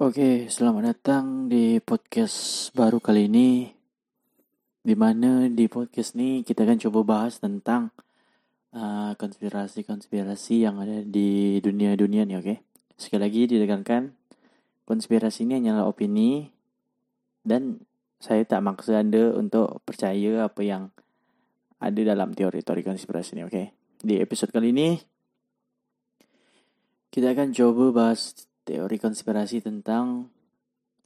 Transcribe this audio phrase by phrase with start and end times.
[0.00, 3.68] Oke, selamat datang di podcast baru kali ini.
[4.80, 7.92] Di mana di podcast ini kita akan coba bahas tentang
[8.72, 12.54] uh, konspirasi-konspirasi yang ada di dunia-dunia nih, oke?
[12.96, 14.16] Sekali lagi ditekankan,
[14.88, 16.48] konspirasi ini hanyalah opini
[17.44, 17.84] dan
[18.24, 20.88] saya tak maksud Anda untuk percaya apa yang
[21.76, 23.62] ada dalam teori-teori konspirasi ini, oke?
[24.00, 24.96] Di episode kali ini
[27.12, 30.30] kita akan coba bahas teori konspirasi tentang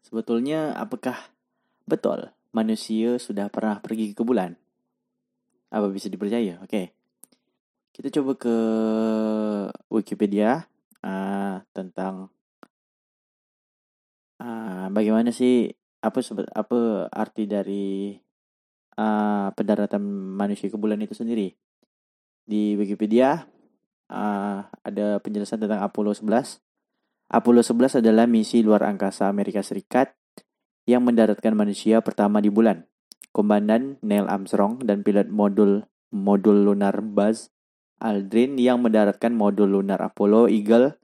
[0.04, 1.16] sebetulnya apakah
[1.88, 4.52] betul manusia sudah pernah pergi ke bulan?
[5.72, 6.60] Apa bisa dipercaya?
[6.60, 6.92] Oke.
[7.88, 8.56] Kita coba ke
[9.88, 10.68] Wikipedia
[11.00, 12.28] uh, tentang
[14.44, 15.72] uh, bagaimana sih
[16.04, 16.20] apa
[16.52, 18.12] apa arti dari
[19.00, 20.04] uh, pendaratan
[20.36, 21.56] manusia ke bulan itu sendiri.
[22.44, 23.48] Di Wikipedia
[24.12, 26.60] uh, ada penjelasan tentang Apollo 11
[27.34, 30.14] Apollo 11 adalah misi luar angkasa Amerika Serikat
[30.86, 32.86] yang mendaratkan manusia pertama di bulan.
[33.34, 35.82] Komandan Neil Armstrong dan pilot modul
[36.14, 37.50] modul lunar Buzz
[37.98, 40.94] Aldrin yang mendaratkan modul lunar Apollo Eagle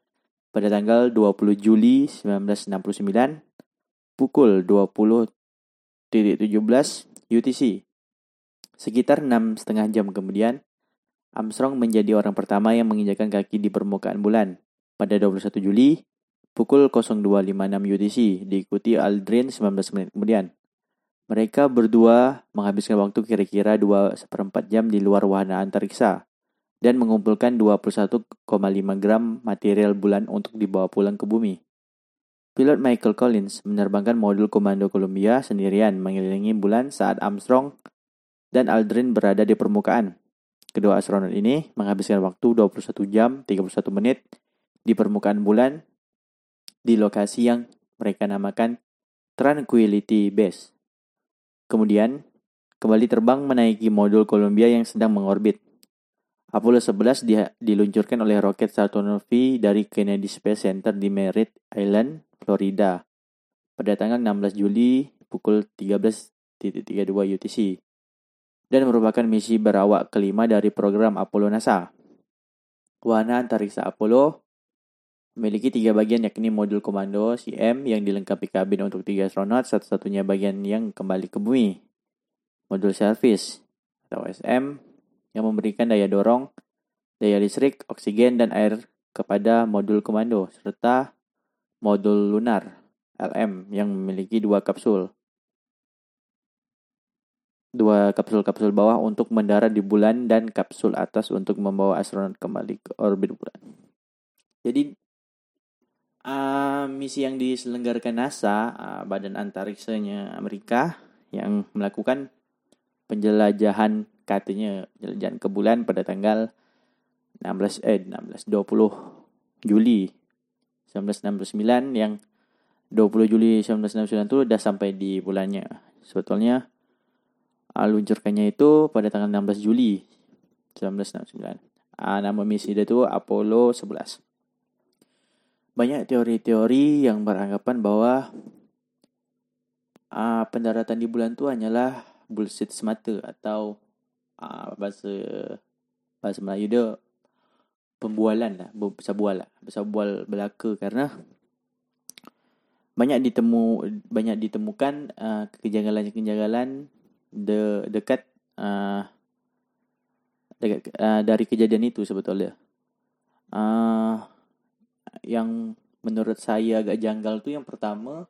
[0.55, 3.42] pada tanggal 20 Juli 1969
[4.14, 6.14] pukul 20.17
[7.27, 7.83] UTC.
[8.78, 10.62] Sekitar enam setengah jam kemudian,
[11.34, 14.62] Armstrong menjadi orang pertama yang menginjakan kaki di permukaan bulan.
[14.94, 15.98] Pada 21 Juli,
[16.52, 20.52] pukul 02.56 UTC, diikuti Aldrin 19 menit kemudian.
[21.30, 26.26] Mereka berdua menghabiskan waktu kira-kira 2 seperempat jam di luar wahana antariksa
[26.82, 28.26] dan mengumpulkan 21,5
[28.98, 31.62] gram material bulan untuk dibawa pulang ke bumi.
[32.50, 37.78] Pilot Michael Collins menerbangkan modul komando Columbia sendirian mengelilingi bulan saat Armstrong
[38.50, 40.18] dan Aldrin berada di permukaan.
[40.74, 44.26] Kedua astronot ini menghabiskan waktu 21 jam 31 menit
[44.82, 45.86] di permukaan bulan
[46.81, 47.69] di lokasi yang
[48.00, 48.81] mereka namakan
[49.36, 50.73] Tranquility Base.
[51.70, 52.25] Kemudian,
[52.81, 55.61] kembali terbang menaiki modul Columbia yang sedang mengorbit.
[56.51, 62.27] Apollo 11 di, diluncurkan oleh roket Saturn V dari Kennedy Space Center di Merritt Island,
[62.42, 63.07] Florida
[63.80, 67.80] pada tanggal 16 Juli pukul 13.32 UTC
[68.69, 71.89] dan merupakan misi berawak kelima dari program Apollo NASA.
[73.01, 74.45] Wahana antariksa Apollo
[75.39, 80.63] memiliki tiga bagian yakni modul komando CM yang dilengkapi kabin untuk tiga astronot, satu-satunya bagian
[80.67, 81.79] yang kembali ke bumi.
[82.70, 83.63] Modul service
[84.11, 84.79] atau SM
[85.35, 86.51] yang memberikan daya dorong,
[87.23, 91.14] daya listrik, oksigen, dan air kepada modul komando, serta
[91.83, 92.83] modul lunar
[93.19, 95.11] LM yang memiliki dua kapsul.
[97.70, 102.90] Dua kapsul-kapsul bawah untuk mendarat di bulan dan kapsul atas untuk membawa astronot kembali ke
[102.98, 103.58] orbit bulan.
[104.67, 104.99] Jadi
[106.25, 111.01] uh, misi yang diselenggarakan NASA, uh, Badan Antariksanya Amerika,
[111.31, 112.29] yang melakukan
[113.07, 116.55] penjelajahan katanya penjelajahan ke bulan pada tanggal
[117.42, 120.14] 16 eh 16 20 Juli
[120.95, 122.23] 1969 yang
[122.91, 125.67] 20 Juli 1969 itu udah sampai di bulannya.
[126.02, 126.70] Sebetulnya
[127.75, 130.02] uh, luncurkannya itu pada tanggal 16 Juli
[130.79, 131.58] 1969.
[132.00, 134.30] Uh, nama misi itu Apollo 11
[135.75, 138.35] banyak teori-teori yang beranggapan bahwa
[140.11, 143.79] uh, pendaratan di bulan itu hanyalah bullshit semata atau
[144.38, 145.12] uh, bahasa
[146.20, 146.85] bahasa Melayu dia
[148.00, 151.12] pembualan lah, besar bual lah, besar bual belaka karena
[152.97, 153.64] banyak ditemu
[154.08, 156.88] banyak ditemukan uh, kejanggalan-kejanggalan
[157.32, 158.29] de, dekat
[158.61, 159.08] uh,
[160.61, 162.56] dekat uh, dari kejadian itu sebetulnya.
[163.50, 164.30] Uh,
[165.25, 168.25] yang menurut saya agak janggal tuh yang pertama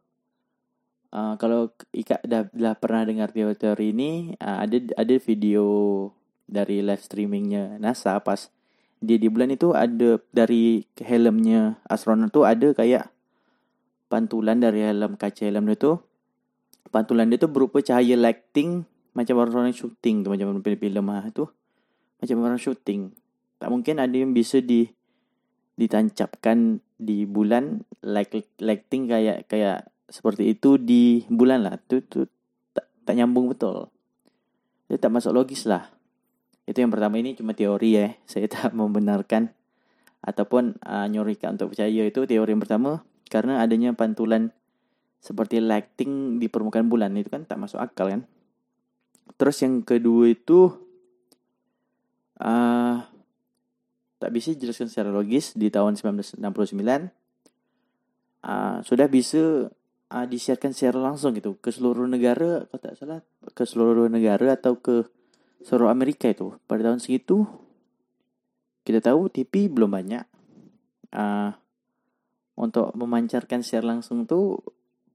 [1.14, 4.10] uh, kalau Ika dah, pernah dengar teori-teori ini
[4.42, 5.66] uh, ada ada video
[6.50, 8.50] dari live streamingnya NASA pas
[9.00, 13.08] dia di bulan itu ada dari helmnya astronot tuh ada kayak
[14.10, 15.96] pantulan dari helm kaca helm itu
[16.90, 18.82] pantulan dia tuh berupa cahaya lighting
[19.14, 21.46] macam orang-orang syuting tuh macam film-film ah itu
[22.20, 23.10] macam orang syuting.
[23.56, 24.88] Tak mungkin ada yang bisa di
[25.80, 31.80] ditancapkan di bulan like lighting kayak kayak seperti itu di bulan lah.
[31.80, 32.28] Itu tuh
[32.76, 33.88] tak, tak nyambung betul.
[34.92, 35.88] Itu tak masuk logis lah.
[36.68, 39.56] Itu yang pertama ini cuma teori ya saya tak membenarkan.
[40.20, 42.04] Ataupun uh, nyurikan untuk percaya.
[42.04, 43.00] Itu teori yang pertama.
[43.32, 44.52] Karena adanya pantulan
[45.24, 47.16] seperti lighting di permukaan bulan.
[47.16, 48.22] Itu kan tak masuk akal kan?
[49.40, 50.68] Terus yang kedua itu
[52.44, 53.00] uh,
[54.32, 56.40] bisa dijelaskan secara logis di tahun 1969
[58.44, 59.68] uh, sudah bisa
[60.10, 63.20] uh, disiarkan secara langsung gitu ke seluruh negara kalau tak salah
[63.52, 65.06] ke seluruh negara atau ke
[65.64, 66.56] seluruh Amerika itu.
[66.64, 67.44] Pada tahun segitu
[68.84, 70.24] kita tahu TV belum banyak.
[71.10, 71.52] Uh,
[72.60, 74.60] untuk memancarkan secara langsung tuh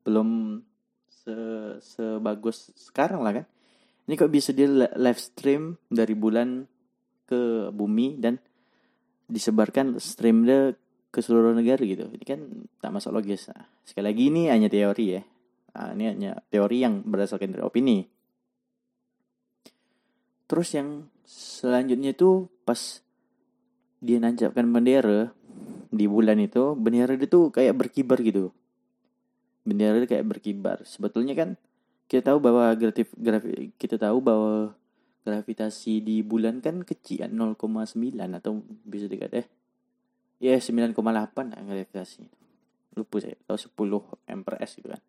[0.01, 0.59] belum
[1.07, 1.35] se
[1.81, 3.45] sebagus sekarang lah kan.
[4.05, 6.65] Ini kok bisa dia live stream dari bulan
[7.25, 8.37] ke bumi dan
[9.25, 10.73] disebarkan stream dia
[11.09, 12.11] ke seluruh negara gitu.
[12.11, 12.39] Ini kan
[12.83, 13.47] tak masuk logis.
[13.47, 15.21] Nah, sekali lagi ini hanya teori ya.
[15.75, 18.03] Nah, ini hanya teori yang berdasarkan dari opini.
[20.45, 23.01] Terus yang selanjutnya itu pas
[24.03, 25.33] dia nancapkan bendera
[25.89, 28.53] di bulan itu, bendera itu kayak berkibar gitu.
[29.65, 30.85] Bendera itu kayak berkibar.
[30.85, 31.57] Sebetulnya kan
[32.05, 34.77] kita tahu bahwa grafik kita tahu bahwa
[35.25, 37.57] gravitasi di bulan kan kecil 0,9
[38.13, 39.47] atau bisa dikatakan eh?
[40.37, 40.93] Ya 9,8
[41.65, 42.45] gravitasi
[42.95, 45.01] lupa saya atau 10 m per s gitu kan.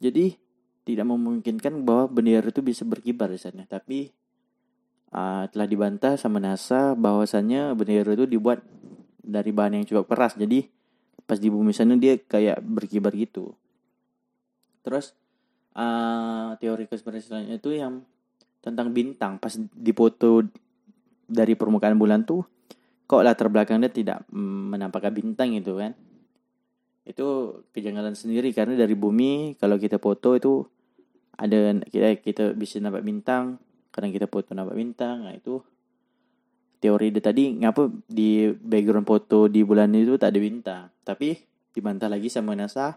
[0.00, 0.34] Jadi
[0.82, 3.62] tidak memungkinkan bahwa bendera itu bisa berkibar di sana.
[3.68, 4.10] Tapi
[5.14, 8.64] uh, telah dibantah sama NASA bahwasannya bendera itu dibuat
[9.22, 10.34] dari bahan yang cukup keras.
[10.34, 10.66] Jadi
[11.22, 13.54] pas di bumi sana dia kayak berkibar gitu.
[14.82, 15.14] Terus
[15.78, 18.02] uh, teori konspirasi itu yang
[18.62, 19.36] tentang bintang.
[19.42, 20.46] Pas dipoto
[21.26, 22.46] dari permukaan bulan tuh
[23.04, 25.92] kok latar belakangnya tidak menampakkan bintang itu kan?
[27.02, 30.62] Itu kejanggalan sendiri karena dari bumi kalau kita foto itu
[31.36, 33.58] ada kita kita bisa nampak bintang.
[33.92, 35.60] Kadang kita foto nampak bintang nah itu
[36.82, 40.82] teori itu tadi ngapa di background foto di bulan itu tak ada bintang?
[41.02, 41.36] Tapi
[41.74, 42.96] dibantah lagi sama NASA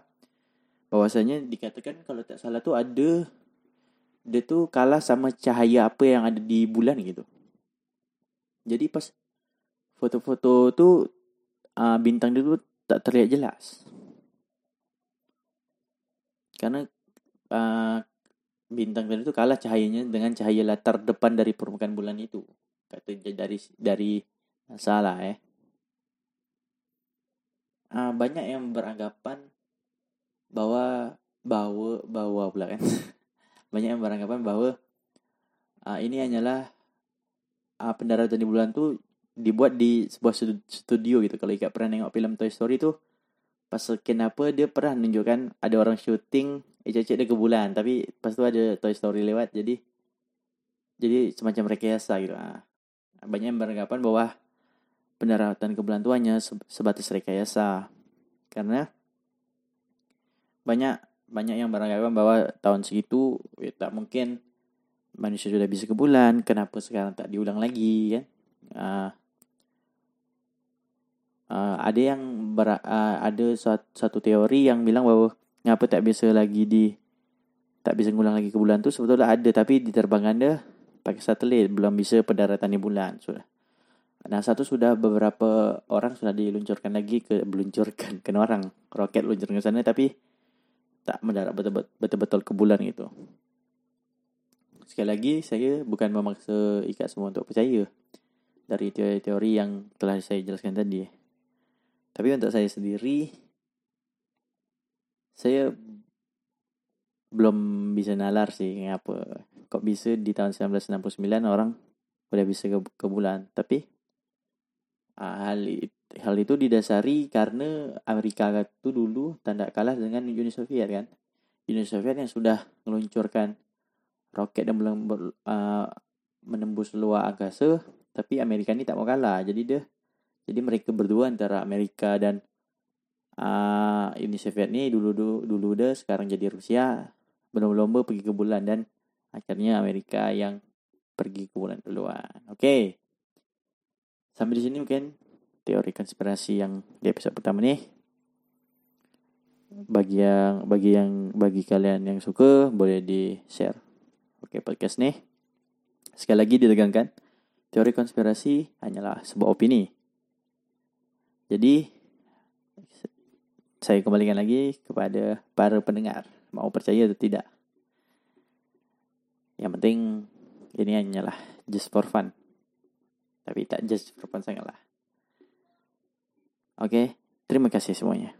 [0.86, 3.26] bahwasanya dikatakan kalau tak salah tuh ada
[4.26, 7.22] dia tuh kalah sama cahaya apa yang ada di bulan gitu.
[8.66, 9.14] Jadi pas
[9.94, 10.94] foto-foto tuh
[11.78, 12.58] uh, bintang dia tuh
[12.90, 13.86] tak terlihat jelas.
[16.58, 16.82] Karena
[17.54, 17.98] uh,
[18.66, 22.42] bintang tadi itu kalah cahayanya dengan cahaya latar depan dari permukaan bulan itu.
[22.90, 24.18] Kata dari dari
[24.74, 25.34] salah ya.
[27.94, 29.46] Uh, banyak yang beranggapan
[30.50, 31.14] bahwa
[31.46, 32.82] bahwa bahwa pula kan
[33.76, 34.80] banyak yang beranggapan bahwa
[35.84, 36.72] uh, ini hanyalah
[37.84, 38.96] uh, pendaratan di bulan tuh
[39.36, 40.32] dibuat di sebuah
[40.64, 41.36] studio gitu.
[41.36, 42.96] Kalau Ika pernah nengok film Toy Story tuh
[43.66, 48.46] pas kenapa dia pernah menunjukkan ada orang syuting cecek dia ke bulan tapi pas itu
[48.46, 49.74] ada Toy Story lewat jadi
[51.02, 52.62] jadi semacam rekayasa gitu nah,
[53.26, 54.24] banyak yang beranggapan bahwa
[55.18, 56.34] pendaratan ke bulan itu hanya
[56.70, 57.90] sebatas rekayasa
[58.54, 58.86] karena
[60.62, 64.38] banyak banyak yang beranggapan bahwa tahun segitu ya, tak mungkin
[65.16, 68.24] manusia sudah bisa ke bulan kenapa sekarang tak diulang lagi kan
[68.76, 69.10] uh,
[71.50, 72.20] uh, ada yang
[72.54, 75.34] ber, uh, ada suatu, satu teori yang bilang bahwa
[75.66, 76.94] ngapa tak bisa lagi di
[77.82, 80.58] tak bisa ngulang lagi ke bulan tuh sebetulnya ada tapi diterbangkan deh
[81.06, 83.46] pakai satelit belum bisa pendaratan di bulan sudah.
[84.26, 89.62] Nah satu sudah beberapa orang sudah diluncurkan lagi ke meluncurkan ke orang roket luncur ke
[89.62, 90.10] sana tapi
[91.06, 91.54] tak mendarat
[92.02, 93.06] betul-betul ke bulan itu.
[94.90, 97.86] Sekali lagi, saya bukan memaksa ikat semua untuk percaya
[98.66, 101.06] dari teori-teori yang telah saya jelaskan tadi.
[102.10, 103.30] Tapi untuk saya sendiri,
[105.36, 105.70] saya
[107.30, 111.74] belum bisa nalar sih apa kok bisa di tahun 1969 orang
[112.30, 113.50] udah bisa ke, ke bulan.
[113.52, 113.84] Tapi
[115.16, 121.06] hal itu hal itu didasari karena Amerika itu dulu tanda kalah dengan Uni Soviet kan.
[121.66, 123.58] Uni Soviet yang sudah meluncurkan
[124.30, 125.88] roket dan belum uh,
[126.46, 127.82] menembus luar angkasa,
[128.14, 129.42] tapi Amerika ini tak mau kalah.
[129.42, 129.80] Jadi dia
[130.46, 132.38] jadi mereka berdua antara Amerika dan
[133.36, 137.02] uh, Uni Soviet ini dulu dulu dulu deh sekarang jadi Rusia
[137.50, 138.86] belum-lomba pergi ke bulan dan
[139.34, 140.62] akhirnya Amerika yang
[141.18, 142.46] pergi ke bulan duluan.
[142.46, 142.62] Oke.
[142.62, 143.05] Okay.
[144.36, 145.16] Sampai di sini mungkin
[145.64, 147.80] teori konspirasi yang di episode pertama nih.
[149.88, 153.80] Bagi yang bagi yang bagi kalian yang suka boleh di share
[154.44, 155.16] oke podcast nih.
[156.12, 157.08] Sekali lagi ditegangkan
[157.72, 159.88] teori konspirasi hanyalah sebuah opini.
[161.48, 161.88] Jadi
[163.80, 166.28] saya kembalikan lagi kepada para pendengar.
[166.52, 167.48] Mau percaya atau tidak?
[169.56, 169.98] Yang penting
[170.76, 172.36] ini hanyalah just for fun
[173.46, 174.78] tapi tak just fun sangat lah
[176.76, 177.16] Oke,
[177.48, 178.36] terima kasih semuanya.